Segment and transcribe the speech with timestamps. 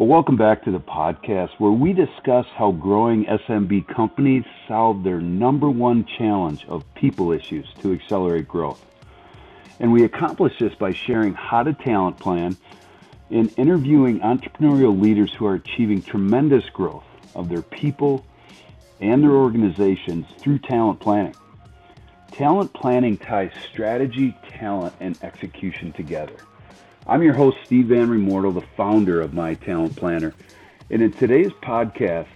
[0.00, 5.20] Well, welcome back to the podcast where we discuss how growing SMB companies solve their
[5.20, 8.82] number one challenge of people issues to accelerate growth.
[9.78, 12.56] And we accomplish this by sharing how to talent plan
[13.28, 17.04] and interviewing entrepreneurial leaders who are achieving tremendous growth
[17.34, 18.24] of their people
[19.00, 21.36] and their organizations through talent planning.
[22.32, 26.36] Talent planning ties strategy, talent, and execution together.
[27.10, 30.32] I'm your host, Steve Van Remortel, the founder of My Talent Planner.
[30.90, 32.28] And in today's podcast,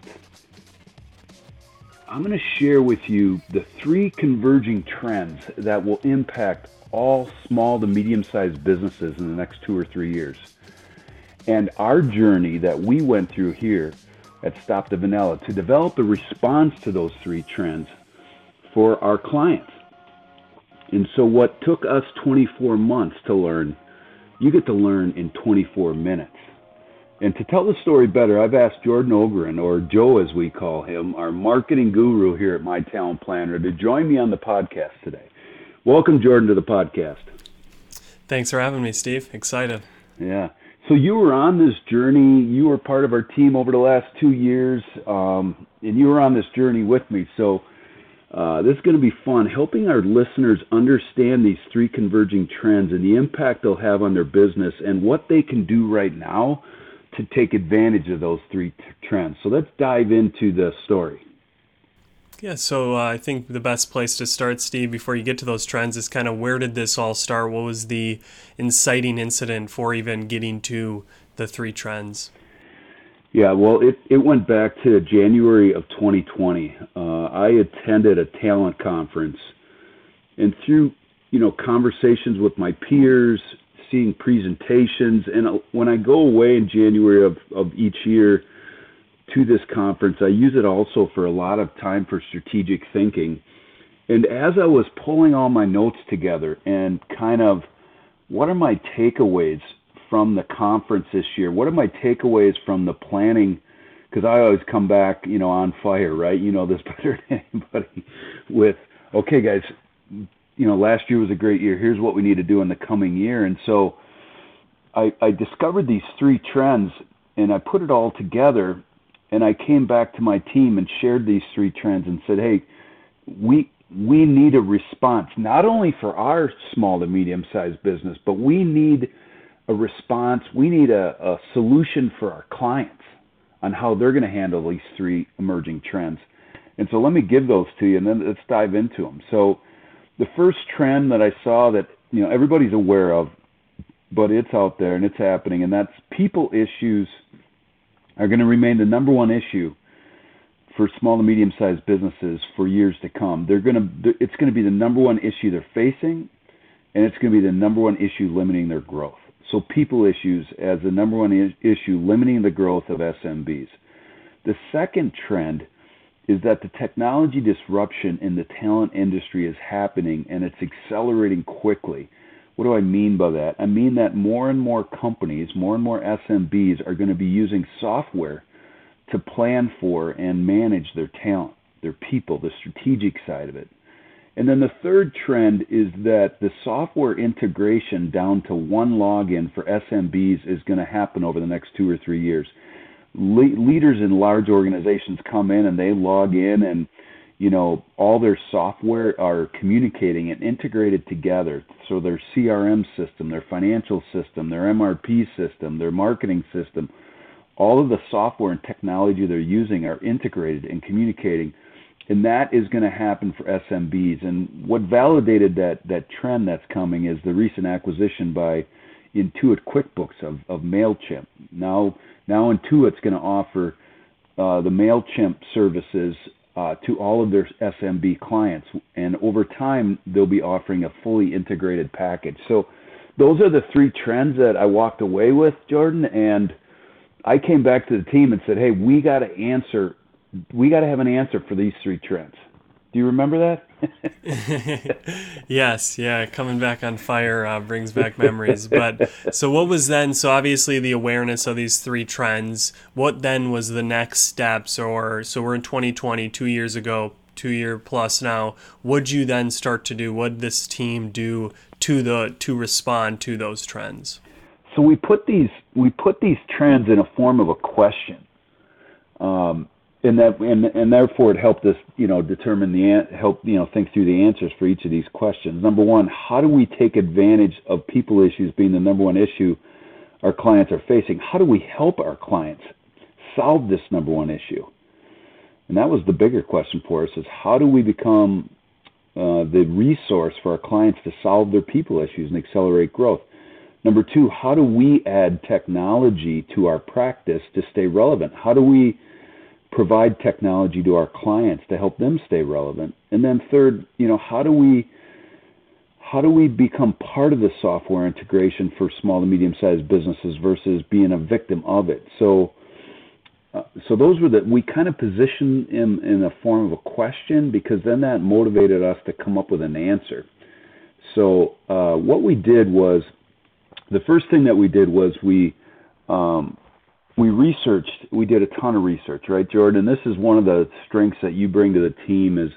[2.08, 7.78] I'm going to share with you the three converging trends that will impact all small
[7.78, 10.38] to medium sized businesses in the next two or three years.
[11.46, 13.92] And our journey that we went through here
[14.42, 17.86] at Stop the Vanilla to develop a response to those three trends
[18.72, 19.70] for our clients.
[20.91, 23.77] And so, what took us 24 months to learn
[24.44, 26.36] you get to learn in 24 minutes.
[27.22, 30.82] And to tell the story better, I've asked Jordan Ogren, or Joe as we call
[30.82, 34.91] him, our marketing guru here at My Talent Planner, to join me on the podcast
[35.02, 35.30] today.
[35.86, 37.22] Welcome, Jordan, to the podcast.
[38.28, 39.30] Thanks for having me, Steve.
[39.32, 39.82] Excited.
[40.20, 40.50] Yeah.
[40.88, 42.42] So you were on this journey.
[42.42, 46.20] You were part of our team over the last two years, um, and you were
[46.20, 47.26] on this journey with me.
[47.38, 47.62] So
[48.34, 52.91] uh, this is going to be fun, helping our listeners understand these three converging trends
[52.91, 56.62] and the impact they'll have on their business and what they can do right now
[57.16, 59.36] to take advantage of those three t- trends.
[59.44, 61.20] So let's dive into the story.
[62.41, 65.44] Yeah, so uh, I think the best place to start, Steve, before you get to
[65.44, 67.52] those trends, is kind of where did this all start?
[67.52, 68.19] What was the
[68.58, 71.04] inciting incident for even getting to
[71.36, 72.32] the three trends?
[73.34, 76.77] Yeah, well, it, it went back to January of 2020.
[76.94, 79.36] Uh, I attended a talent conference,
[80.38, 80.92] and through
[81.32, 83.42] you know conversations with my peers,
[83.91, 88.44] seeing presentations, and uh, when I go away in January of, of each year
[89.34, 93.42] to this conference, I use it also for a lot of time for strategic thinking.
[94.08, 97.62] And as I was pulling all my notes together and kind of
[98.28, 99.60] what are my takeaways
[100.14, 101.50] from the conference this year?
[101.50, 103.60] What are my takeaways from the planning?
[104.08, 106.38] Because I always come back, you know, on fire, right?
[106.38, 108.06] You know this better than anybody.
[108.48, 108.76] With
[109.12, 109.62] okay, guys,
[110.08, 111.76] you know, last year was a great year.
[111.76, 113.97] Here's what we need to do in the coming year, and so
[114.94, 116.92] I, I discovered these three trends,
[117.36, 118.80] and I put it all together,
[119.32, 122.62] and I came back to my team and shared these three trends and said, hey,
[123.26, 128.34] we we need a response not only for our small to medium sized business, but
[128.34, 129.08] we need
[129.69, 130.42] a response.
[130.54, 133.02] We need a, a solution for our clients
[133.62, 136.19] on how they're going to handle these three emerging trends.
[136.76, 139.20] And so let me give those to you and then let's dive into them.
[139.30, 139.60] So
[140.19, 143.28] the first trend that I saw that, you know, everybody's aware of,
[144.12, 147.08] but it's out there and it's happening, and that's people issues
[148.16, 149.74] are going to remain the number one issue
[150.76, 153.44] for small to medium sized businesses for years to come.
[153.48, 156.28] They're going to, it's going to be the number one issue they're facing,
[156.94, 159.14] and it's going to be the number one issue limiting their growth.
[159.54, 163.69] So people issues as the number one issue limiting the growth of SMBs.
[164.44, 165.65] The second trend
[166.26, 172.10] is that the technology disruption in the talent industry is happening and it's accelerating quickly.
[172.56, 173.54] What do I mean by that?
[173.60, 177.25] I mean that more and more companies, more and more SMBs are going to be
[177.25, 178.42] using software
[179.12, 183.69] to plan for and manage their talent, their people, the strategic side of it.
[184.37, 189.62] And then the third trend is that the software integration down to one login for
[189.62, 192.47] SMBs is going to happen over the next two or three years.
[193.15, 196.89] Le- leaders in large organizations come in and they log in and
[197.39, 203.45] you know all their software are communicating and integrated together so their crm system their
[203.51, 206.89] financial system their mrp system their marketing system
[207.56, 211.53] all of the software and technology they're using are integrated and communicating
[212.09, 214.25] and that is going to happen for SMBs.
[214.25, 218.66] And what validated that that trend that's coming is the recent acquisition by
[219.15, 221.26] Intuit QuickBooks of, of Mailchimp.
[221.50, 223.74] Now now Intuit's going to offer
[224.36, 226.15] uh, the Mailchimp services
[226.56, 228.66] uh, to all of their SMB clients,
[228.97, 232.36] and over time they'll be offering a fully integrated package.
[232.48, 232.66] So
[233.18, 236.53] those are the three trends that I walked away with, Jordan, and
[237.24, 239.97] I came back to the team and said, "Hey, we got to answer
[240.53, 242.34] we got to have an answer for these three trends.
[242.92, 245.01] Do you remember that?
[245.48, 248.69] yes, yeah, coming back on fire uh, brings back memories.
[248.69, 250.15] But so, what was then?
[250.15, 252.72] So, obviously, the awareness of these three trends.
[252.95, 254.78] What then was the next steps?
[254.78, 258.54] Or so we're in 2020, two years ago, two year plus now.
[258.83, 260.14] What'd you then start to do?
[260.14, 264.21] What this team do to the to respond to those trends?
[264.75, 268.26] so we put these we put these trends in a form of a question,
[269.21, 269.69] um,
[270.04, 273.68] and that and and therefore it helped us you know determine the help you know
[273.73, 275.62] think through the answers for each of these questions.
[275.62, 279.56] Number one, how do we take advantage of people issues being the number one issue
[280.23, 281.18] our clients are facing?
[281.18, 282.62] How do we help our clients
[283.35, 284.64] solve this number one issue?
[285.68, 288.50] And that was the bigger question for us: is how do we become
[289.16, 293.21] uh, the resource for our clients to solve their people issues and accelerate growth?
[293.85, 298.33] Number two, how do we add technology to our practice to stay relevant?
[298.35, 298.99] How do we
[299.75, 302.94] provide technology to our clients to help them stay relevant?
[303.11, 304.88] And then third, you know, how do we
[305.99, 310.37] how do we become part of the software integration for small to medium sized businesses
[310.42, 312.04] versus being a victim of it?
[312.18, 312.52] So
[313.54, 316.76] uh, so those were that we kind of positioned in in a form of a
[316.76, 320.26] question because then that motivated us to come up with an answer.
[321.14, 323.02] So uh, what we did was
[323.90, 325.54] the first thing that we did was we
[326.09, 326.56] um,
[327.16, 328.07] we researched.
[328.11, 329.85] We did a ton of research, right, Jordan?
[329.85, 332.38] This is one of the strengths that you bring to the team.
[332.38, 332.50] Is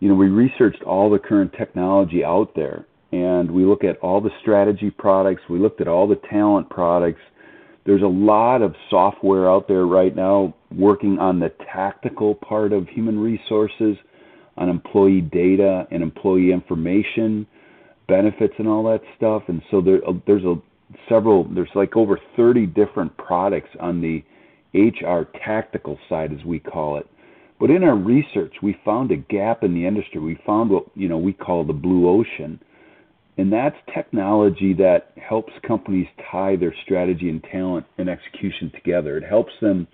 [0.00, 4.20] you know we researched all the current technology out there, and we look at all
[4.20, 5.42] the strategy products.
[5.48, 7.20] We looked at all the talent products.
[7.84, 12.86] There's a lot of software out there right now working on the tactical part of
[12.88, 13.96] human resources,
[14.56, 17.46] on employee data and employee information
[18.06, 19.44] benefits and all that stuff.
[19.48, 20.56] And so there, uh, there's a
[21.10, 24.24] several, there's like over 30 different products on the
[24.72, 27.06] HR tactical side, as we call it.
[27.58, 30.18] But in our research, we found a gap in the industry.
[30.18, 32.58] We found what you know we call the blue ocean,
[33.36, 39.18] and that's technology that helps companies tie their strategy and talent and execution together.
[39.18, 39.86] It helps them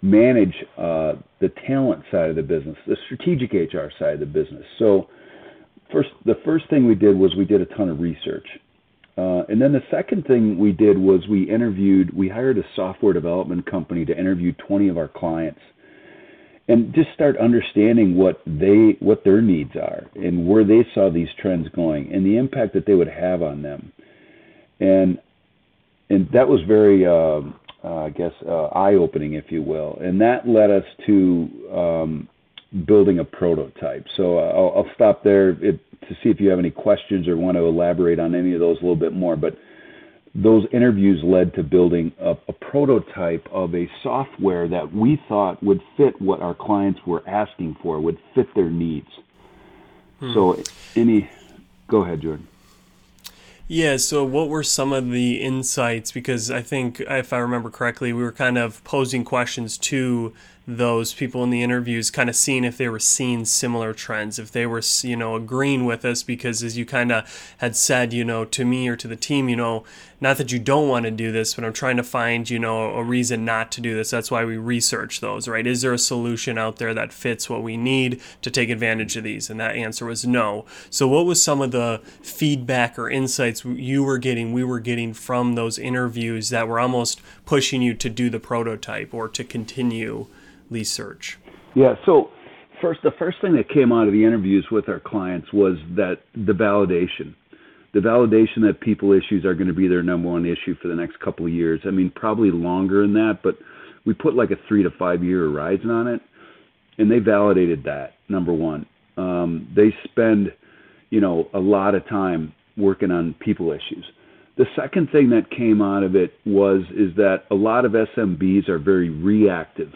[0.00, 4.64] manage uh, the talent side of the business, the strategic HR side of the business.
[4.78, 5.08] So
[5.92, 8.46] first the first thing we did was we did a ton of research.
[9.18, 13.12] Uh, and then the second thing we did was we interviewed, we hired a software
[13.12, 15.60] development company to interview 20 of our clients
[16.68, 21.28] and just start understanding what they what their needs are and where they saw these
[21.38, 23.92] trends going and the impact that they would have on them.
[24.80, 25.18] And
[26.08, 27.40] and that was very uh,
[27.84, 29.98] uh, I guess uh, eye opening if you will.
[30.00, 32.28] And that led us to um,
[32.86, 34.06] building a prototype.
[34.16, 35.50] So uh, I'll, I'll stop there.
[35.64, 38.60] It, to see if you have any questions or want to elaborate on any of
[38.60, 39.36] those a little bit more.
[39.36, 39.56] But
[40.34, 45.80] those interviews led to building a, a prototype of a software that we thought would
[45.96, 49.08] fit what our clients were asking for, would fit their needs.
[50.20, 50.32] Hmm.
[50.32, 50.62] So,
[50.96, 51.28] any,
[51.88, 52.48] go ahead, Jordan.
[53.68, 56.12] Yeah, so what were some of the insights?
[56.12, 60.34] Because I think, if I remember correctly, we were kind of posing questions to
[60.66, 64.52] those people in the interviews kind of seeing if they were seeing similar trends if
[64.52, 68.24] they were you know agreeing with us because as you kind of had said you
[68.24, 69.84] know to me or to the team you know
[70.20, 72.92] not that you don't want to do this but i'm trying to find you know
[72.94, 74.10] a reason not to do this.
[74.10, 75.66] That's why we research those right?
[75.66, 79.24] Is there a solution out there that fits what we need to take advantage of
[79.24, 79.50] these?
[79.50, 80.64] And that answer was no.
[80.90, 85.12] So what was some of the feedback or insights you were getting we were getting
[85.12, 90.26] from those interviews that were almost pushing you to do the prototype or to continue
[90.72, 91.38] research?
[91.74, 92.30] Yeah, so
[92.80, 96.16] first the first thing that came out of the interviews with our clients was that
[96.34, 97.34] the validation.
[97.94, 100.94] The validation that people issues are going to be their number one issue for the
[100.94, 101.80] next couple of years.
[101.84, 103.56] I mean, probably longer than that, but
[104.06, 106.20] we put like a three to five year horizon on it,
[106.98, 108.14] and they validated that.
[108.28, 108.86] Number one,
[109.16, 110.52] um, they spend,
[111.10, 114.04] you know, a lot of time working on people issues.
[114.56, 118.68] The second thing that came out of it was is that a lot of SMBs
[118.68, 119.92] are very reactive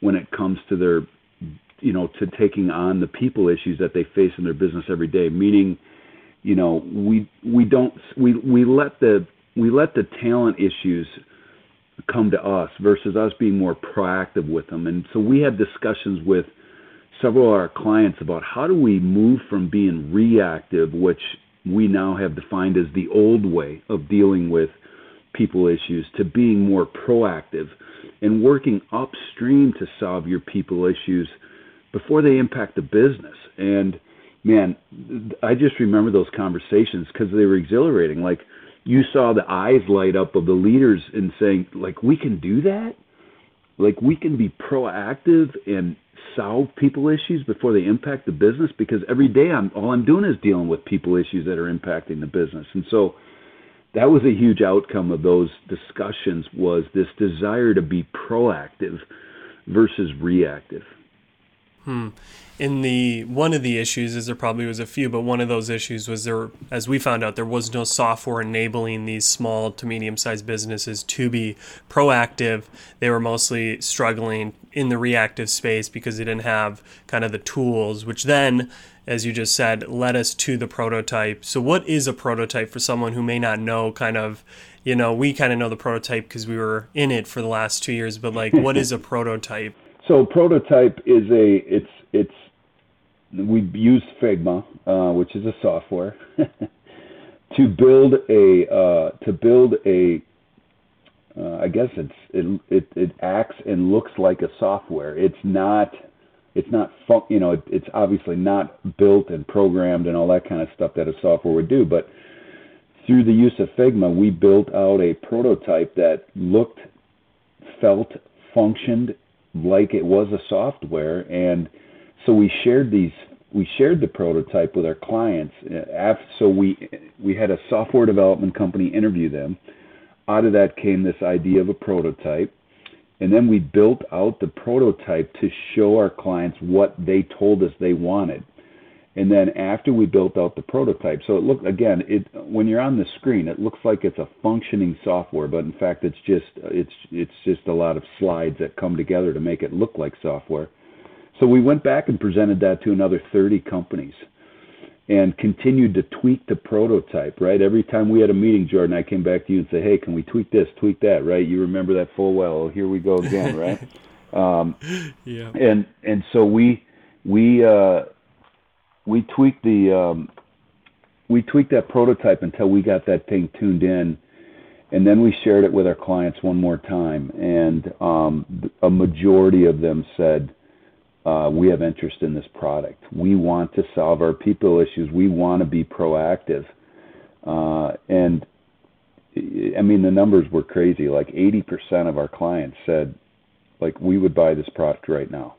[0.00, 1.00] when it comes to their
[1.80, 5.08] you know to taking on the people issues that they face in their business every
[5.08, 5.28] day.
[5.28, 5.78] Meaning
[6.42, 9.26] you know we we don't we we let the
[9.56, 11.06] we let the talent issues
[12.10, 14.86] come to us versus us being more proactive with them.
[14.86, 16.46] And so we had discussions with
[17.20, 21.20] several of our clients about how do we move from being reactive which
[21.66, 24.70] we now have defined as the old way of dealing with
[25.32, 27.68] people issues to being more proactive
[28.22, 31.28] and working upstream to solve your people issues
[31.92, 33.36] before they impact the business.
[33.58, 33.98] And
[34.44, 34.76] man,
[35.42, 38.22] I just remember those conversations because they were exhilarating.
[38.22, 38.40] Like
[38.84, 42.62] you saw the eyes light up of the leaders and saying, like, we can do
[42.62, 42.94] that.
[43.78, 45.96] Like we can be proactive and
[46.36, 50.24] solve people issues before they impact the business because every day I'm all I'm doing
[50.24, 52.66] is dealing with people issues that are impacting the business.
[52.74, 53.14] And so
[53.94, 58.98] that was a huge outcome of those discussions was this desire to be proactive
[59.66, 60.84] versus reactive.
[61.84, 62.08] Hmm.
[62.58, 65.48] In the one of the issues, is there probably was a few, but one of
[65.48, 69.70] those issues was there, as we found out, there was no software enabling these small
[69.72, 71.56] to medium sized businesses to be
[71.88, 72.64] proactive.
[72.98, 77.38] They were mostly struggling in the reactive space because they didn't have kind of the
[77.38, 78.70] tools, which then,
[79.10, 81.44] as you just said, led us to the prototype.
[81.44, 84.44] So, what is a prototype for someone who may not know kind of
[84.84, 87.48] you know, we kind of know the prototype because we were in it for the
[87.48, 89.74] last two years, but like, what is a prototype?
[90.08, 92.34] So prototype is a it's it's
[93.32, 96.16] we use Figma, uh, which is a software,
[97.56, 100.22] to build a uh, to build a.
[101.38, 105.16] Uh, I guess it's it, it it acts and looks like a software.
[105.16, 105.92] It's not
[106.54, 110.48] it's not fun, you know it, it's obviously not built and programmed and all that
[110.48, 112.08] kind of stuff that a software would do, but
[113.06, 116.78] through the use of Figma, we built out a prototype that looked,
[117.80, 118.12] felt,
[118.54, 119.14] functioned
[119.54, 121.68] like it was a software, and
[122.24, 123.12] so we shared these.
[123.52, 125.52] We shared the prototype with our clients.
[125.66, 126.88] Uh, so we
[127.18, 129.58] we had a software development company interview them.
[130.28, 132.54] Out of that came this idea of a prototype,
[133.20, 137.72] and then we built out the prototype to show our clients what they told us
[137.78, 138.42] they wanted.
[139.16, 142.80] And then after we built out the prototype, so it looked again, it when you're
[142.80, 146.46] on the screen, it looks like it's a functioning software, but in fact, it's just
[146.56, 150.14] it's it's just a lot of slides that come together to make it look like
[150.22, 150.68] software.
[151.40, 154.14] So we went back and presented that to another 30 companies,
[155.10, 157.38] and continued to tweak the prototype.
[157.40, 159.82] Right, every time we had a meeting, Jordan, I came back to you and say,
[159.82, 162.68] "Hey, can we tweak this, tweak that?" Right, you remember that full well.
[162.68, 163.80] Here we go again, right?
[164.32, 164.76] um,
[165.24, 165.50] yeah.
[165.60, 166.84] And and so we
[167.24, 167.64] we.
[167.64, 168.04] Uh,
[169.06, 170.28] we tweaked the um,
[171.28, 174.18] we tweaked that prototype until we got that thing tuned in,
[174.92, 179.66] and then we shared it with our clients one more time, and um, a majority
[179.66, 180.54] of them said.
[181.24, 183.04] Uh, we have interest in this product.
[183.12, 185.10] We want to solve our people issues.
[185.12, 186.64] We want to be proactive.
[187.46, 188.46] Uh, and
[189.36, 191.08] I mean, the numbers were crazy.
[191.08, 193.14] Like 80% of our clients said,
[193.80, 195.56] like, we would buy this product right now.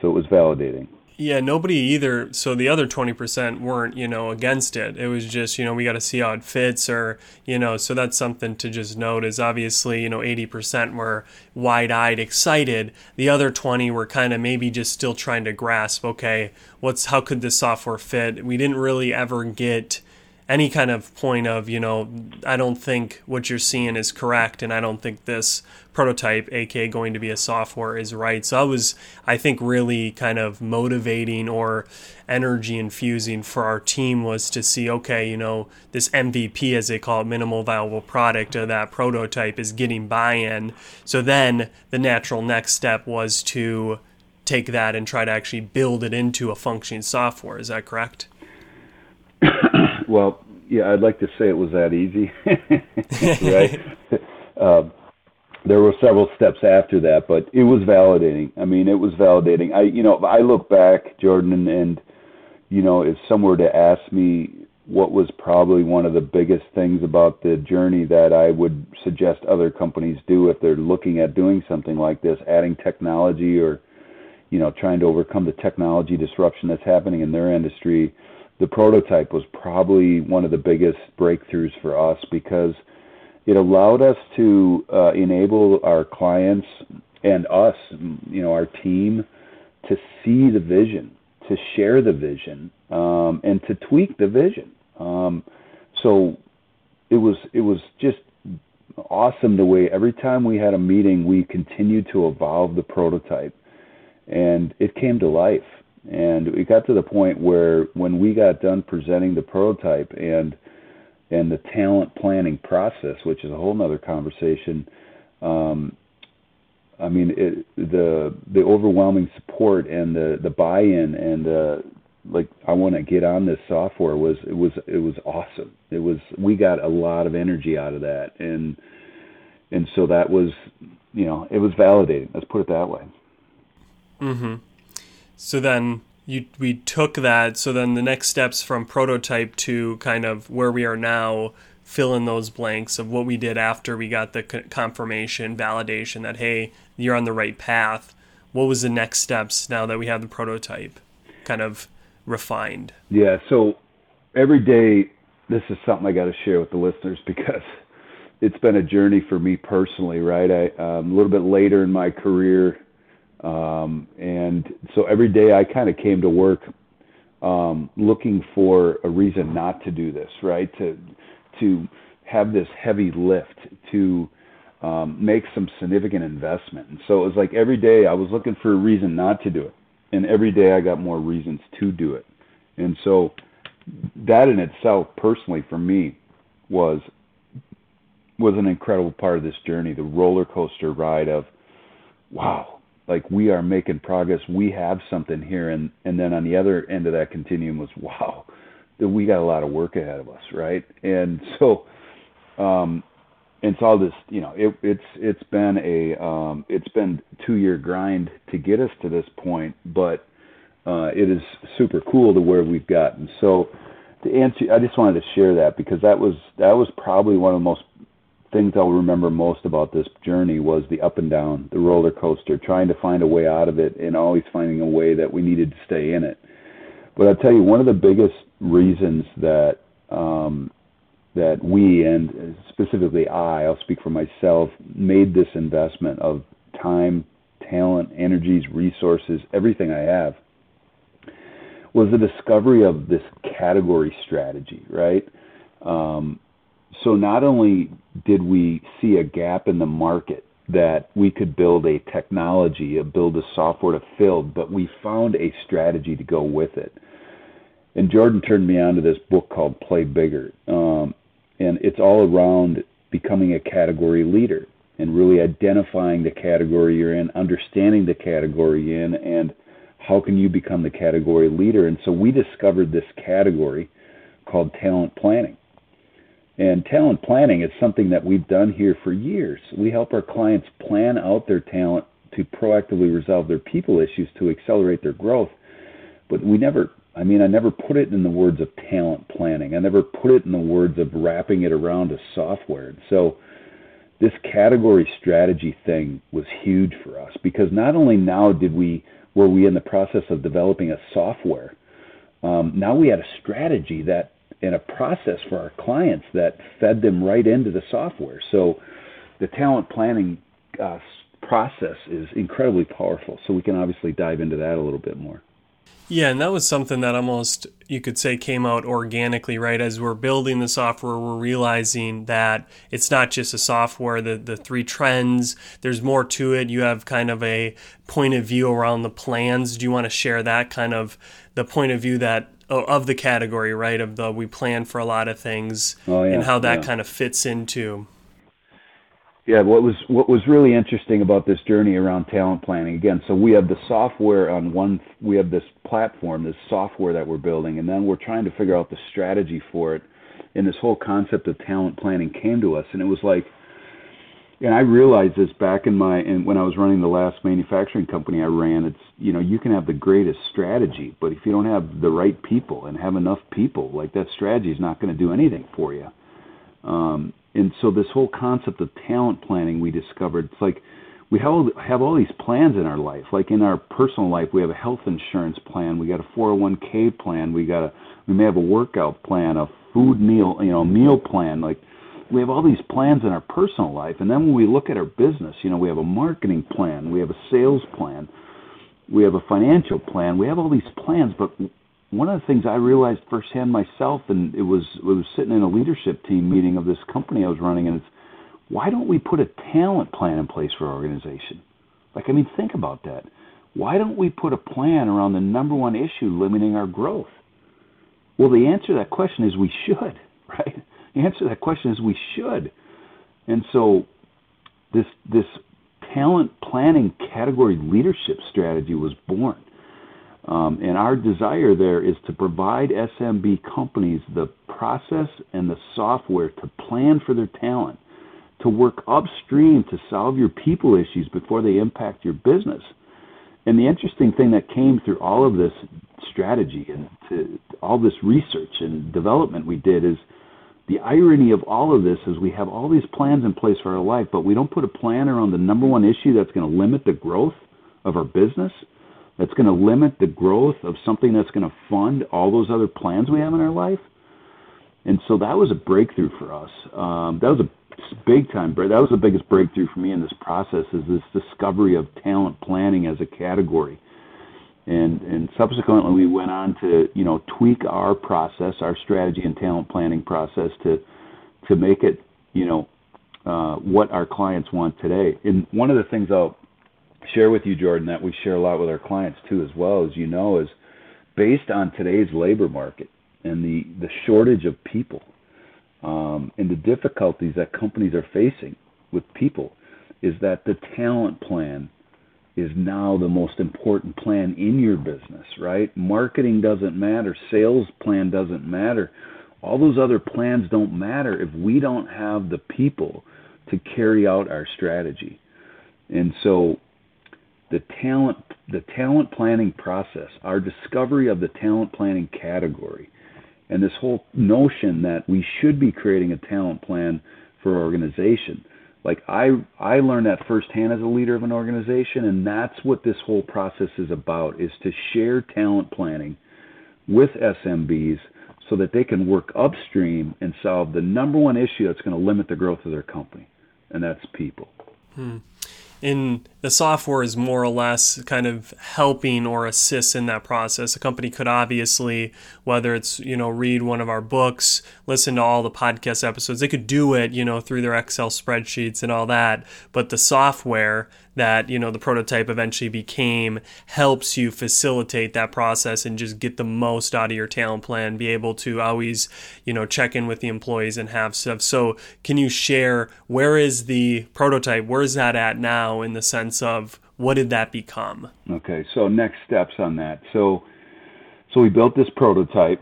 [0.00, 0.88] So it was validating.
[1.20, 2.32] Yeah, nobody either.
[2.32, 4.96] So the other 20% weren't, you know, against it.
[4.96, 7.76] It was just, you know, we got to see how it fits or, you know,
[7.76, 11.24] so that's something to just note is obviously, you know, 80% were
[11.56, 12.92] wide eyed excited.
[13.16, 17.20] The other 20 were kind of maybe just still trying to grasp, okay, what's, how
[17.20, 18.44] could this software fit?
[18.44, 20.00] We didn't really ever get
[20.48, 22.08] any kind of point of, you know,
[22.46, 25.62] I don't think what you're seeing is correct, and I don't think this
[25.92, 28.44] prototype, aka going to be a software, is right.
[28.46, 28.94] So I was,
[29.26, 31.86] I think, really kind of motivating or
[32.26, 36.98] energy infusing for our team was to see, okay, you know, this MVP, as they
[36.98, 40.72] call it, minimal viable product, of that prototype is getting buy in.
[41.04, 43.98] So then the natural next step was to
[44.46, 47.58] take that and try to actually build it into a functioning software.
[47.58, 48.28] Is that correct?
[50.08, 52.30] well, yeah, I'd like to say it was that easy,
[53.50, 53.80] right?
[54.60, 54.92] um,
[55.64, 58.52] there were several steps after that, but it was validating.
[58.58, 59.74] I mean, it was validating.
[59.74, 62.00] I, you know, I look back, Jordan, and, and
[62.68, 64.50] you know, if someone were to ask me
[64.86, 69.44] what was probably one of the biggest things about the journey that I would suggest
[69.44, 73.82] other companies do if they're looking at doing something like this, adding technology or,
[74.48, 78.14] you know, trying to overcome the technology disruption that's happening in their industry
[78.60, 82.74] the prototype was probably one of the biggest breakthroughs for us because
[83.46, 86.66] it allowed us to uh, enable our clients
[87.24, 87.76] and us,
[88.28, 89.24] you know, our team,
[89.88, 91.10] to see the vision,
[91.48, 94.70] to share the vision, um, and to tweak the vision.
[94.98, 95.42] Um,
[96.02, 96.36] so
[97.10, 98.18] it was it was just
[99.10, 103.54] awesome the way every time we had a meeting, we continued to evolve the prototype,
[104.26, 105.62] and it came to life.
[106.10, 110.56] And it got to the point where when we got done presenting the prototype and
[111.30, 114.88] and the talent planning process, which is a whole other conversation,
[115.42, 115.94] um,
[116.98, 121.76] I mean it, the the overwhelming support and the the buy-in and uh,
[122.30, 125.72] like I want to get on this software was it was it was awesome.
[125.90, 128.76] It was we got a lot of energy out of that and
[129.70, 130.50] and so that was
[131.12, 132.30] you know it was validating.
[132.32, 133.02] Let's put it that way.
[134.20, 134.54] Mm-hmm.
[135.38, 137.56] So then you we took that.
[137.56, 141.54] So then the next steps from prototype to kind of where we are now,
[141.84, 146.36] fill in those blanks of what we did after we got the confirmation, validation that
[146.36, 148.14] hey, you're on the right path.
[148.52, 150.98] What was the next steps now that we have the prototype,
[151.44, 151.86] kind of
[152.26, 152.92] refined?
[153.08, 153.38] Yeah.
[153.48, 153.78] So
[154.34, 155.12] every day,
[155.48, 157.62] this is something I got to share with the listeners because
[158.40, 160.18] it's been a journey for me personally.
[160.18, 162.80] Right, I um, a little bit later in my career
[163.44, 166.60] Um, and so every day I kind of came to work
[167.42, 170.70] um, looking for a reason not to do this, right?
[170.78, 170.98] To
[171.60, 171.88] to
[172.24, 173.58] have this heavy lift,
[173.90, 174.28] to
[174.82, 176.88] um, make some significant investment.
[176.88, 179.50] And so it was like every day I was looking for a reason not to
[179.50, 179.74] do it,
[180.12, 182.26] and every day I got more reasons to do it.
[182.76, 183.32] And so
[184.26, 186.18] that in itself, personally for me,
[186.68, 187.00] was
[188.38, 189.94] was an incredible part of this journey.
[189.94, 191.44] The roller coaster ride of,
[192.30, 192.77] wow,
[193.08, 194.40] like we are making progress.
[194.48, 197.88] We have something here, and and then on the other end of that continuum was,
[198.00, 198.44] wow,
[199.00, 200.84] we got a lot of work ahead of us, right?
[201.02, 201.86] And so,
[202.62, 203.02] um,
[203.62, 207.54] and it's all this, you know, it, it's it's been a um, it's been two
[207.54, 210.26] year grind to get us to this point, but
[210.86, 211.42] uh, it is
[211.76, 213.28] super cool to where we've gotten.
[213.40, 213.68] So
[214.24, 217.54] to answer, I just wanted to share that because that was that was probably one
[217.54, 217.82] of the most
[218.52, 222.56] things I'll remember most about this journey was the up and down, the roller coaster,
[222.56, 225.42] trying to find a way out of it, and always finding a way that we
[225.42, 226.38] needed to stay in it.
[227.16, 229.78] But I'll tell you, one of the biggest reasons that
[230.10, 230.70] um,
[231.34, 236.42] that we and specifically I, I'll speak for myself, made this investment of
[236.82, 237.24] time,
[237.70, 240.34] talent, energies, resources, everything I have
[241.92, 243.22] was the discovery of this
[243.58, 245.26] category strategy, right?
[245.82, 246.38] Um,
[247.04, 247.90] so not only
[248.24, 253.04] did we see a gap in the market that we could build a technology, a
[253.04, 256.92] build a software to fill, but we found a strategy to go with it.
[257.94, 261.14] And Jordan turned me on to this book called Play Bigger, um,
[261.58, 264.66] and it's all around becoming a category leader
[264.98, 269.54] and really identifying the category you're in, understanding the category you're in, and
[269.98, 271.88] how can you become the category leader?
[271.88, 273.88] And so we discovered this category
[274.46, 275.56] called talent planning.
[276.58, 279.60] And talent planning is something that we've done here for years.
[279.76, 282.04] We help our clients plan out their talent
[282.36, 285.50] to proactively resolve their people issues to accelerate their growth.
[286.28, 289.74] But we never, I mean, I never put it in the words of talent planning.
[289.76, 292.88] I never put it in the words of wrapping it around a software.
[292.88, 293.36] And so
[294.20, 299.48] this category strategy thing was huge for us because not only now did we were
[299.48, 301.76] we in the process of developing a software.
[302.42, 307.00] Um, now we had a strategy that and a process for our clients that fed
[307.02, 308.40] them right into the software.
[308.50, 308.80] So
[309.38, 310.38] the talent planning
[310.80, 310.98] uh,
[311.42, 313.38] process is incredibly powerful.
[313.46, 315.42] So we can obviously dive into that a little bit more.
[316.10, 319.78] Yeah, and that was something that almost you could say came out organically, right?
[319.78, 324.56] As we're building the software, we're realizing that it's not just a software, the, the
[324.56, 326.70] three trends, there's more to it.
[326.70, 327.74] You have kind of a
[328.06, 329.76] point of view around the plans.
[329.76, 331.18] Do you want to share that kind of
[331.54, 334.00] the point of view that of the category, right?
[334.00, 336.86] Of the we plan for a lot of things oh, yeah, and how that yeah.
[336.86, 338.06] kind of fits into
[339.48, 343.22] yeah, what was what was really interesting about this journey around talent planning again.
[343.26, 347.38] So we have the software on one, we have this platform, this software that we're
[347.38, 350.02] building, and then we're trying to figure out the strategy for it.
[350.54, 353.46] And this whole concept of talent planning came to us, and it was like,
[354.60, 358.06] and I realized this back in my in, when I was running the last manufacturing
[358.06, 358.84] company I ran.
[358.84, 362.10] It's you know you can have the greatest strategy, but if you don't have the
[362.10, 365.66] right people and have enough people, like that strategy is not going to do anything
[365.76, 366.08] for you.
[366.84, 370.82] Um, and so this whole concept of talent planning we discovered it's like
[371.30, 374.60] we have, have all these plans in our life like in our personal life we
[374.60, 377.92] have a health insurance plan we got a 401k plan we got a
[378.26, 381.80] we may have a workout plan a food meal you know meal plan like
[382.32, 384.96] we have all these plans in our personal life and then when we look at
[384.96, 388.28] our business you know we have a marketing plan we have a sales plan
[389.12, 391.50] we have a financial plan we have all these plans but
[392.10, 395.62] one of the things I realized firsthand myself, and it was it was sitting in
[395.62, 398.06] a leadership team meeting of this company I was running, and it's
[398.68, 401.62] why don't we put a talent plan in place for our organization?
[402.14, 403.24] Like, I mean, think about that.
[403.74, 407.28] Why don't we put a plan around the number one issue limiting our growth?
[408.38, 410.82] Well, the answer to that question is we should, right?
[411.14, 412.70] Answer to that question is we should.
[413.46, 414.06] And so
[414.92, 415.46] this this
[416.14, 419.56] talent planning category leadership strategy was born.
[420.46, 426.48] Um, and our desire there is to provide SMB companies the process and the software
[426.48, 427.98] to plan for their talent,
[428.62, 432.82] to work upstream to solve your people issues before they impact your business.
[433.66, 435.72] And the interesting thing that came through all of this
[436.30, 440.16] strategy and all this research and development we did is
[440.88, 443.96] the irony of all of this is we have all these plans in place for
[443.96, 446.70] our life, but we don't put a plan around the number one issue that's going
[446.70, 447.54] to limit the growth
[448.04, 448.72] of our business–
[449.38, 452.88] that's going to limit the growth of something that's going to fund all those other
[452.88, 454.00] plans we have in our life.
[455.04, 456.70] And so that was a breakthrough for us.
[456.92, 457.70] Um, that was a
[458.26, 458.74] big time.
[458.76, 462.60] That was the biggest breakthrough for me in this process is this discovery of talent
[462.60, 463.98] planning as a category.
[464.88, 469.56] And and subsequently we went on to you know tweak our process, our strategy and
[469.56, 470.98] talent planning process to
[471.68, 472.20] to make it
[472.54, 472.88] you know
[473.44, 475.38] uh, what our clients want today.
[475.44, 476.56] And one of the things I'll
[477.34, 480.06] share with you, Jordan, that we share a lot with our clients too, as well
[480.06, 480.68] as you know, is
[481.36, 483.08] based on today's labor market
[483.44, 485.22] and the the shortage of people
[486.02, 488.76] um, and the difficulties that companies are facing
[489.12, 489.72] with people
[490.22, 491.88] is that the talent plan
[492.58, 495.96] is now the most important plan in your business, right?
[495.96, 499.12] Marketing doesn't matter, sales plan doesn't matter.
[499.62, 503.24] All those other plans don't matter if we don't have the people
[503.70, 505.40] to carry out our strategy.
[506.08, 506.76] And so
[507.70, 508.38] the talent
[508.70, 513.08] the talent planning process, our discovery of the talent planning category
[513.70, 517.20] and this whole notion that we should be creating a talent plan
[517.62, 518.64] for our organization
[519.04, 523.02] like i i learned that firsthand as a leader of an organization and that's what
[523.02, 526.36] this whole process is about is to share talent planning
[527.06, 527.30] with
[527.64, 528.18] smbs
[528.68, 532.26] so that they can work upstream and solve the number one issue that's going to
[532.26, 533.48] limit the growth of their company
[533.90, 534.68] and that's people.
[535.14, 535.38] Hmm
[536.00, 540.94] in the software is more or less kind of helping or assists in that process.
[540.96, 542.32] A company could obviously,
[542.64, 546.60] whether it's, you know, read one of our books, listen to all the podcast episodes,
[546.60, 549.64] they could do it, you know, through their Excel spreadsheets and all that.
[549.92, 551.08] But the software
[551.38, 556.56] that, you know, the prototype eventually became helps you facilitate that process and just get
[556.56, 559.28] the most out of your talent plan, be able to always,
[559.64, 561.62] you know, check in with the employees and have stuff.
[561.62, 564.84] So can you share where is the prototype?
[564.86, 568.30] Where is that at now in the sense sense of what did that become?
[568.50, 570.20] Okay, so next steps on that.
[570.32, 570.62] So,
[571.52, 572.80] so we built this prototype.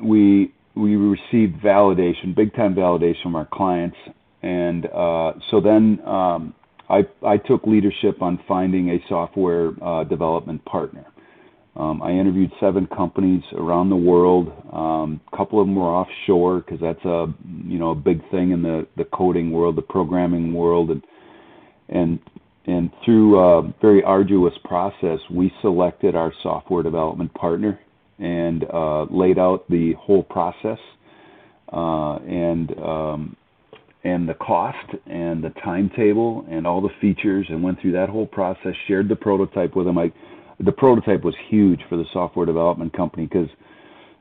[0.00, 3.96] We we received validation, big time validation from our clients,
[4.42, 6.54] and uh, so then um,
[6.88, 11.06] I I took leadership on finding a software uh, development partner.
[11.76, 14.48] Um, I interviewed seven companies around the world.
[14.72, 17.26] Um, a couple of them were offshore because that's a
[17.66, 21.02] you know a big thing in the the coding world, the programming world, and
[21.88, 22.18] and
[22.66, 27.78] and through a very arduous process, we selected our software development partner
[28.18, 30.78] and uh, laid out the whole process
[31.72, 33.36] uh, and um,
[34.04, 38.26] and the cost and the timetable and all the features and went through that whole
[38.26, 38.74] process.
[38.86, 39.98] Shared the prototype with them.
[39.98, 40.12] I,
[40.60, 43.48] the prototype was huge for the software development company because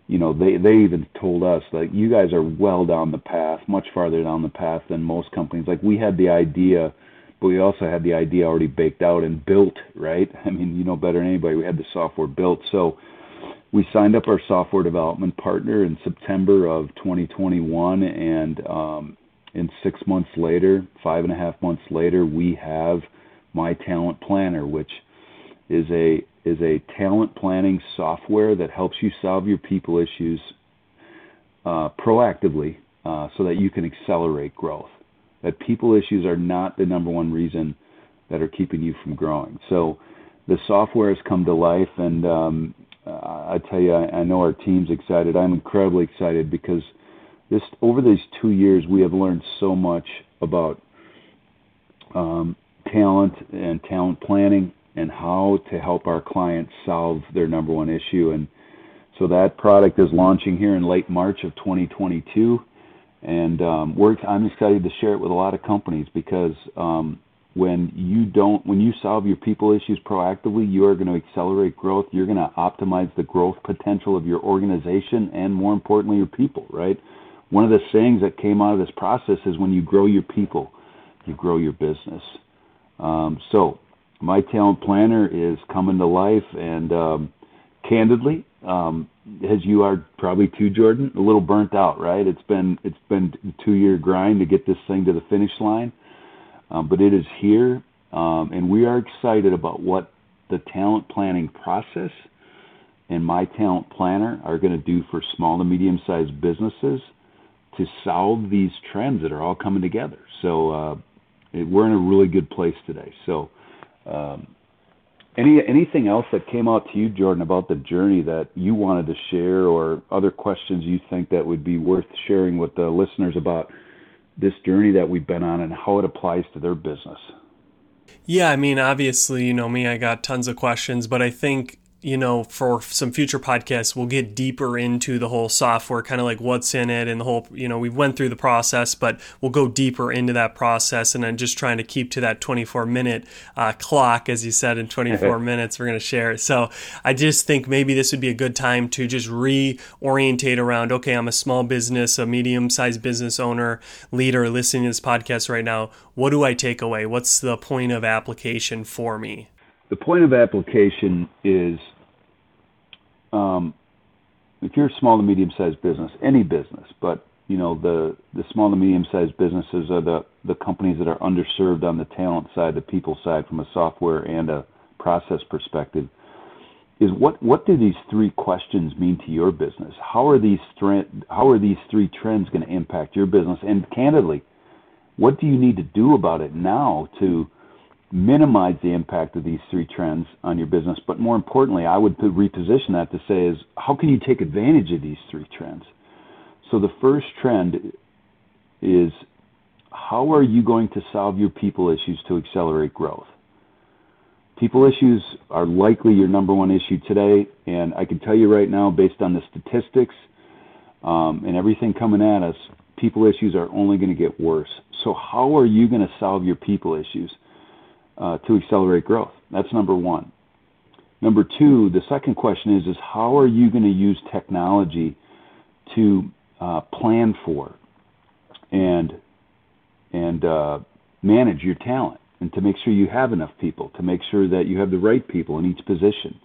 [0.08, 3.62] you know they they even told us like you guys are well down the path,
[3.68, 5.68] much farther down the path than most companies.
[5.68, 6.94] Like we had the idea
[7.40, 10.30] but we also had the idea already baked out and built, right?
[10.46, 12.60] I mean, you know better than anybody, we had the software built.
[12.72, 12.98] So
[13.72, 19.18] we signed up our software development partner in September of 2021, and um,
[19.58, 23.02] in six months later, five and a half months later, we have
[23.54, 24.92] My Talent Planner, which
[25.70, 30.40] is a is a talent planning software that helps you solve your people issues
[31.66, 34.90] uh, proactively, uh, so that you can accelerate growth
[35.44, 37.76] that people issues are not the number one reason
[38.30, 39.60] that are keeping you from growing.
[39.70, 39.98] So
[40.48, 44.54] the software has come to life, and um, I tell you, I, I know our
[44.54, 45.36] team's excited.
[45.36, 46.82] I'm incredibly excited because
[47.50, 50.08] this over these two years we have learned so much
[50.42, 50.82] about
[52.16, 52.56] um,
[52.92, 58.32] talent and talent planning and how to help our clients solve their number one issue.
[58.32, 58.48] And
[59.20, 62.60] so that product is launching here in late March of 2022
[63.24, 67.20] and um, I'm excited to share it with a lot of companies because um,
[67.56, 71.76] when you don't, when you solve your people issues proactively, you are going to accelerate
[71.76, 72.06] growth.
[72.12, 76.68] You're going to optimize the growth potential of your organization and, more importantly, your people.
[76.70, 77.00] Right?
[77.50, 80.22] One of the sayings that came out of this process is when you grow your
[80.22, 80.72] people,
[81.26, 82.22] you grow your business.
[83.00, 83.80] Um, so,
[84.20, 87.34] my talent planner is coming to life, and um,
[87.88, 89.10] candidly, um,
[89.44, 92.26] as you are probably too, Jordan, a little burnt out, right?
[92.26, 95.52] It's been it's been a two year grind to get this thing to the finish
[95.60, 95.94] line,
[96.72, 100.12] um, but it is here, um, and we are excited about what
[100.50, 102.12] the talent planning process
[103.10, 107.02] and my talent planner are going to do for small to medium sized businesses
[107.78, 110.20] to solve these trends that are all coming together.
[110.42, 110.96] So uh,
[111.54, 113.14] we're in a really good place today.
[113.26, 113.50] So.
[114.06, 114.48] Um,
[115.38, 119.06] any anything else that came out to you, Jordan, about the journey that you wanted
[119.06, 123.36] to share, or other questions you think that would be worth sharing with the listeners
[123.38, 123.72] about
[124.38, 127.20] this journey that we've been on and how it applies to their business?
[128.26, 131.80] Yeah, I mean, obviously, you know me, I got tons of questions, but I think
[132.02, 136.26] you know, for some future podcasts, we'll get deeper into the whole software, kind of
[136.26, 139.20] like what's in it and the whole, you know, we went through the process, but
[139.42, 141.16] we'll go deeper into that process.
[141.16, 144.78] And I'm just trying to keep to that 24 minute uh, clock, as you said,
[144.78, 146.40] in 24 minutes, we're going to share it.
[146.40, 146.70] So
[147.04, 151.14] I just think maybe this would be a good time to just reorientate around, okay,
[151.14, 153.80] I'm a small business, a medium sized business owner,
[154.12, 155.90] leader listening to this podcast right now.
[156.14, 157.08] What do I take away?
[157.08, 159.50] What's the point of application for me?
[159.90, 161.80] The point of application is
[163.32, 163.74] um,
[164.62, 168.44] if you're a small to medium sized business, any business, but you know the the
[168.52, 172.48] small to medium sized businesses are the the companies that are underserved on the talent
[172.56, 174.66] side, the people side, from a software and a
[175.00, 176.08] process perspective.
[177.00, 179.94] Is what what do these three questions mean to your business?
[180.02, 180.60] How are these
[181.30, 183.60] how are these three trends going to impact your business?
[183.62, 184.42] And candidly,
[185.18, 187.48] what do you need to do about it now to
[188.12, 190.98] minimize the impact of these three trends on your business.
[191.06, 194.92] But more importantly, I would reposition that to say is how can you take advantage
[194.92, 195.84] of these three trends?
[196.72, 197.94] So the first trend
[198.82, 199.12] is
[199.92, 203.28] how are you going to solve your people issues to accelerate growth?
[204.58, 208.70] People issues are likely your number one issue today, and I can tell you right
[208.70, 210.16] now, based on the statistics
[211.04, 212.56] um, and everything coming at us,
[212.98, 214.70] people issues are only going to get worse.
[215.04, 217.32] So, how are you going to solve your people issues?
[218.18, 219.32] Uh, to accelerate growth.
[219.52, 220.32] That's number one.
[221.22, 225.16] Number two, the second question is, is how are you going to use technology
[225.96, 227.76] to uh, plan for
[228.72, 229.14] and
[230.14, 230.80] and uh,
[231.22, 234.68] manage your talent and to make sure you have enough people, to make sure that
[234.68, 236.40] you have the right people in each position.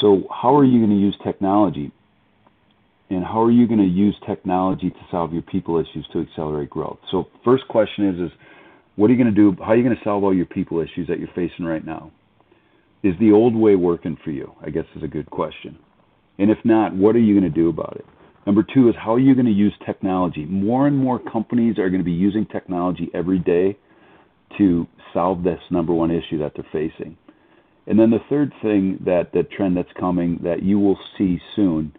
[0.00, 1.92] So how are you going to use technology?
[3.10, 6.70] And how are you going to use technology to solve your people issues to accelerate
[6.70, 6.98] growth?
[7.10, 8.38] So first question is, is
[8.98, 9.56] what are you going to do?
[9.62, 12.10] How are you going to solve all your people issues that you're facing right now?
[13.04, 14.52] Is the old way working for you?
[14.60, 15.78] I guess is a good question.
[16.36, 18.04] And if not, what are you going to do about it?
[18.44, 20.46] Number two is how are you going to use technology?
[20.46, 23.78] More and more companies are going to be using technology every day
[24.58, 27.16] to solve this number one issue that they're facing.
[27.86, 31.92] And then the third thing that the trend that's coming that you will see soon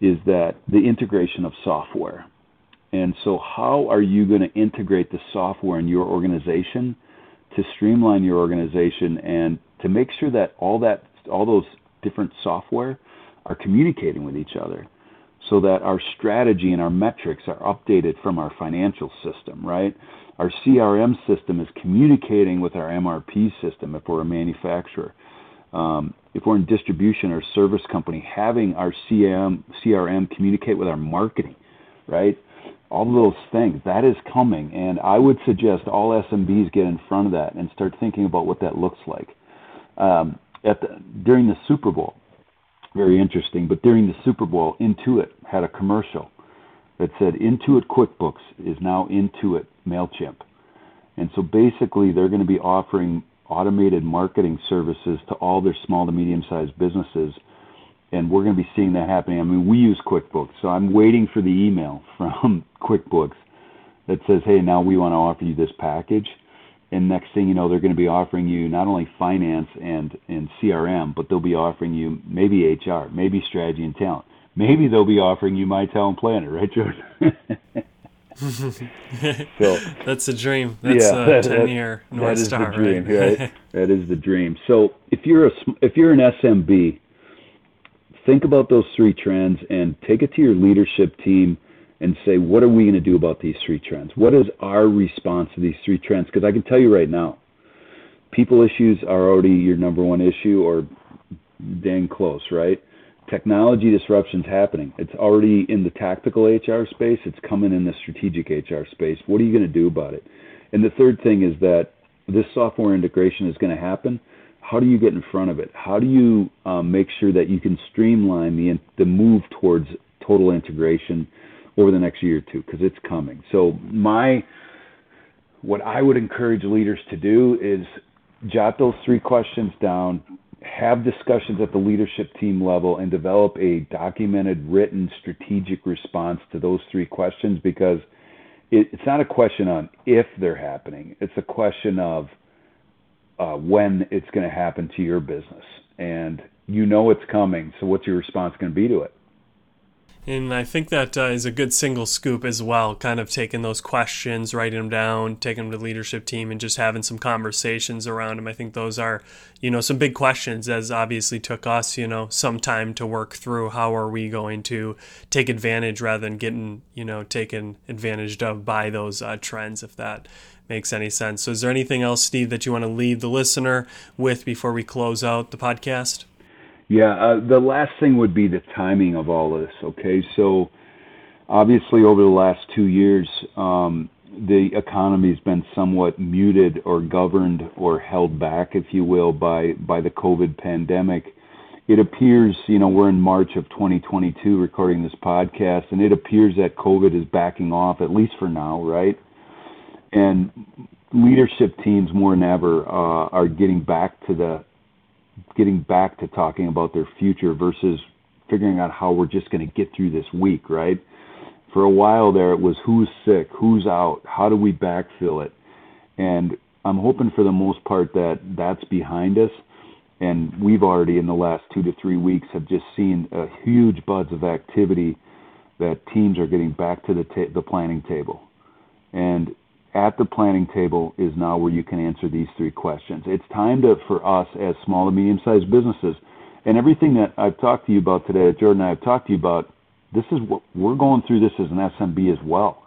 [0.00, 2.24] is that the integration of software.
[2.92, 6.94] And so, how are you going to integrate the software in your organization
[7.56, 11.64] to streamline your organization and to make sure that all that all those
[12.02, 12.98] different software
[13.46, 14.86] are communicating with each other
[15.50, 19.96] so that our strategy and our metrics are updated from our financial system, right?
[20.38, 25.14] Our CRM system is communicating with our MRP system if we're a manufacturer.
[25.72, 30.96] Um, if we're in distribution or service company, having our CRM, CRM communicate with our
[30.96, 31.56] marketing,
[32.06, 32.38] right?
[32.92, 34.72] All those things that is coming.
[34.74, 38.46] And i would suggest all smbs get in front of that and start thinking about
[38.46, 39.28] what that looks like.
[39.96, 40.88] Um, at the,
[41.24, 42.14] during the super bowl
[42.94, 46.30] very interesting but during the super bowl intuit had a commercial
[46.98, 50.36] that said intuit quickbooks is now intuit mailchimp.
[51.16, 56.06] And so basically they're going to be offering automated marketing services to all their small
[56.06, 57.34] to medium sized businesses
[58.12, 59.40] and we're going to be seeing that happening.
[59.40, 63.36] I mean, we use QuickBooks, so I'm waiting for the email from QuickBooks
[64.08, 66.28] that says, "Hey, now we want to offer you this package."
[66.92, 70.16] And next thing you know, they're going to be offering you not only finance and
[70.28, 74.26] and CRM, but they'll be offering you maybe HR, maybe strategy and talent.
[74.54, 77.02] Maybe they'll be offering you my talent planner, right, Jordan?
[79.58, 80.78] so that's a dream.
[80.82, 83.38] That's yeah, a that, ten year North that Star, the dream, right?
[83.38, 83.52] right?
[83.72, 84.58] that is the dream.
[84.66, 86.98] So if you're a if you're an SMB
[88.26, 91.56] think about those three trends and take it to your leadership team
[92.00, 94.10] and say, what are we going to do about these three trends?
[94.16, 96.26] What is our response to these three trends?
[96.26, 97.38] Because I can tell you right now,
[98.32, 100.86] people issues are already your number one issue or
[101.82, 102.82] dang close, right?
[103.30, 104.92] Technology disruption's happening.
[104.98, 107.20] It's already in the tactical HR space.
[107.24, 109.18] It's coming in the strategic HR space.
[109.26, 110.26] What are you going to do about it?
[110.72, 111.90] And the third thing is that
[112.26, 114.18] this software integration is going to happen
[114.62, 115.70] how do you get in front of it?
[115.74, 119.86] How do you um, make sure that you can streamline the the move towards
[120.26, 121.28] total integration
[121.76, 122.62] over the next year or two?
[122.62, 123.42] Because it's coming.
[123.52, 124.42] So my
[125.60, 127.86] what I would encourage leaders to do is
[128.52, 130.22] jot those three questions down,
[130.62, 136.58] have discussions at the leadership team level, and develop a documented, written, strategic response to
[136.58, 137.98] those three questions because
[138.70, 141.16] it, it's not a question on if they're happening.
[141.20, 142.28] It's a question of
[143.38, 145.64] uh, when it's going to happen to your business,
[145.98, 147.72] and you know it's coming.
[147.80, 149.14] So, what's your response going to be to it?
[150.24, 153.62] And I think that uh, is a good single scoop as well, kind of taking
[153.62, 157.18] those questions, writing them down, taking them to the leadership team, and just having some
[157.18, 158.46] conversations around them.
[158.46, 159.20] I think those are,
[159.60, 163.34] you know, some big questions, as obviously took us, you know, some time to work
[163.34, 164.96] through how are we going to
[165.30, 169.96] take advantage rather than getting, you know, taken advantage of by those uh, trends, if
[169.96, 170.28] that
[170.68, 171.42] makes any sense.
[171.42, 174.72] So, is there anything else, Steve, that you want to leave the listener with before
[174.72, 176.26] we close out the podcast?
[176.92, 179.72] Yeah, uh, the last thing would be the timing of all this.
[179.82, 180.68] Okay, so
[181.48, 183.26] obviously over the last two years,
[183.56, 184.10] um,
[184.46, 189.72] the economy has been somewhat muted or governed or held back, if you will, by
[189.72, 191.34] by the COVID pandemic.
[191.88, 196.54] It appears, you know, we're in March of 2022 recording this podcast, and it appears
[196.56, 199.18] that COVID is backing off, at least for now, right?
[200.12, 200.50] And
[201.14, 204.64] leadership teams more than ever uh, are getting back to the
[205.56, 208.00] getting back to talking about their future versus
[208.50, 211.02] figuring out how we're just going to get through this week, right?
[211.72, 215.52] For a while there, it was who's sick, who's out, how do we backfill it?
[216.18, 216.52] And
[216.84, 219.50] I'm hoping for the most part that that's behind us.
[220.20, 224.04] And we've already, in the last two to three weeks, have just seen a huge
[224.06, 225.16] buzz of activity
[225.78, 228.42] that teams are getting back to the, ta- the planning table.
[229.12, 229.48] And
[229.94, 233.24] at the planning table is now where you can answer these three questions.
[233.26, 236.16] It's time to, for us as small to medium sized businesses,
[236.64, 239.26] and everything that I've talked to you about today, that Jordan and I have talked
[239.26, 239.72] to you about,
[240.14, 242.82] this is what we're going through this as an SMB as well.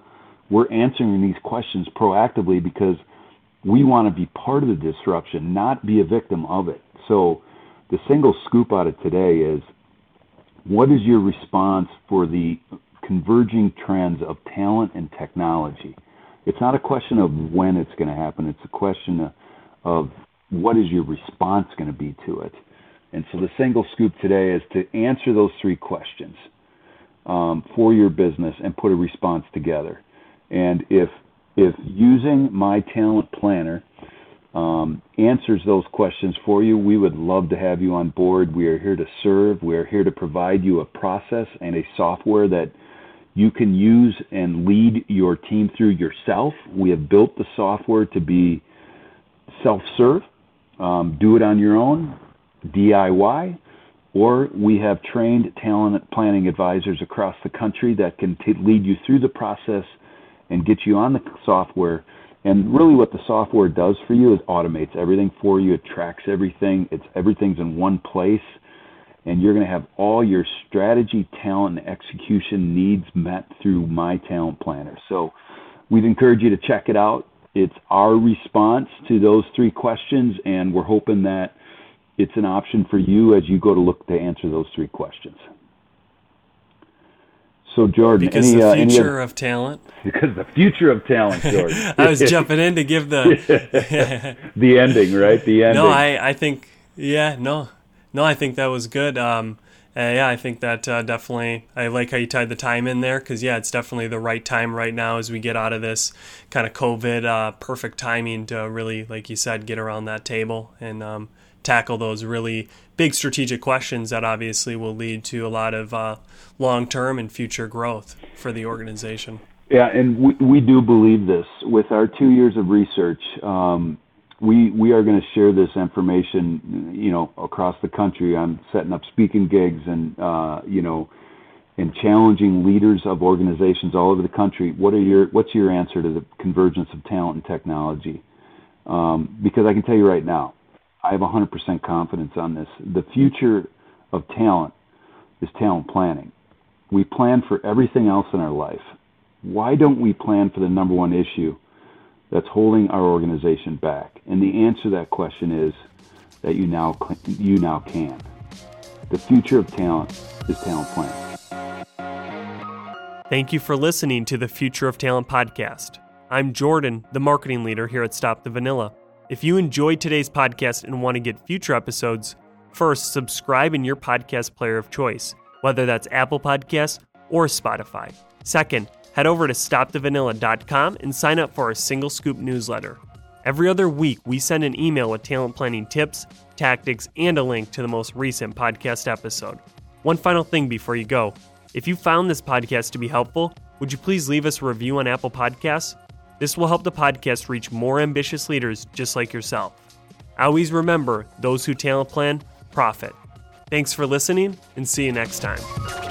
[0.50, 2.96] We're answering these questions proactively because
[3.64, 6.82] we want to be part of the disruption, not be a victim of it.
[7.08, 7.42] So
[7.90, 9.62] the single scoop out of today is
[10.66, 12.60] what is your response for the
[13.06, 15.96] converging trends of talent and technology?
[16.46, 18.48] It's not a question of when it's going to happen.
[18.48, 19.32] It's a question
[19.84, 20.10] of,
[20.52, 22.54] what is your response going to be to it.
[23.14, 26.36] And so the single scoop today is to answer those three questions
[27.26, 30.02] um, for your business and put a response together.
[30.52, 31.10] And if
[31.58, 33.82] if using my talent planner
[34.54, 38.56] um, answers those questions for you, we would love to have you on board.
[38.56, 39.64] We are here to serve.
[39.64, 42.72] We are here to provide you a process and a software that
[43.36, 46.54] you can use and lead your team through yourself.
[46.74, 48.64] We have built the software to be
[49.62, 50.22] self serve,
[50.80, 52.18] um, do it on your own,
[52.68, 53.60] DIY,
[54.14, 58.96] or we have trained talent planning advisors across the country that can t- lead you
[59.06, 59.84] through the process
[60.50, 62.06] and get you on the software.
[62.46, 65.74] And really, what the software does for you is automates everything for you.
[65.74, 66.88] It tracks everything.
[66.92, 68.40] It's everything's in one place
[69.26, 74.18] and you're going to have all your strategy, talent, and execution needs met through My
[74.18, 74.98] Talent Planner.
[75.10, 75.34] So
[75.90, 77.28] we'd encourage you to check it out.
[77.54, 81.56] It's our response to those three questions, and we're hoping that
[82.18, 85.38] it's an option for you as you go to look to answer those three questions.
[87.76, 89.82] So Jordan, because any, the uh, future any of talent.
[90.06, 91.94] Because the future of talent, Jordan.
[91.98, 95.44] I was jumping in to give the the ending, right?
[95.44, 95.84] The ending.
[95.84, 97.70] No, I I think yeah, no,
[98.16, 99.18] no, I think that was good.
[99.18, 99.60] Um,
[99.94, 101.68] yeah, I think that uh, definitely.
[101.76, 104.44] I like how you tied the time in there because yeah, it's definitely the right
[104.44, 106.14] time right now as we get out of this
[106.50, 107.26] kind of COVID.
[107.26, 111.30] Uh, perfect timing to really, like you said, get around that table and um,
[111.62, 116.16] tackle those really big strategic questions that obviously will lead to a lot of uh,
[116.58, 119.42] long-term and future growth for the organization.
[119.70, 123.22] Yeah, and we, we do believe this with our two years of research.
[123.44, 123.98] Um,
[124.46, 128.36] we we are going to share this information, you know, across the country.
[128.36, 131.10] I'm setting up speaking gigs and uh, you know,
[131.78, 134.72] and challenging leaders of organizations all over the country.
[134.72, 138.24] What are your what's your answer to the convergence of talent and technology?
[138.86, 140.54] Um, because I can tell you right now,
[141.04, 141.50] I have 100%
[141.82, 142.68] confidence on this.
[142.80, 143.68] The future
[144.12, 144.74] of talent
[145.42, 146.32] is talent planning.
[146.92, 148.82] We plan for everything else in our life.
[149.42, 151.56] Why don't we plan for the number one issue?
[152.36, 154.20] That's holding our organization back?
[154.28, 155.74] And the answer to that question is
[156.42, 158.22] that you now you now can.
[159.10, 160.12] The future of talent
[160.50, 161.38] is talent planning.
[163.30, 166.00] Thank you for listening to the Future of Talent podcast.
[166.30, 168.92] I'm Jordan, the marketing leader here at Stop the Vanilla.
[169.30, 172.36] If you enjoyed today's podcast and want to get future episodes,
[172.74, 178.14] first subscribe in your podcast player of choice, whether that's Apple Podcasts or Spotify.
[178.44, 183.00] Second, head over to stopthevanilla.com and sign up for our single scoop newsletter.
[183.46, 187.72] Every other week, we send an email with talent planning tips, tactics, and a link
[187.72, 189.60] to the most recent podcast episode.
[190.04, 191.34] One final thing before you go
[191.74, 194.98] if you found this podcast to be helpful, would you please leave us a review
[195.00, 195.96] on Apple Podcasts?
[196.40, 199.74] This will help the podcast reach more ambitious leaders just like yourself.
[200.38, 202.42] Always remember those who talent plan,
[202.72, 203.16] profit.
[203.70, 206.05] Thanks for listening, and see you next time.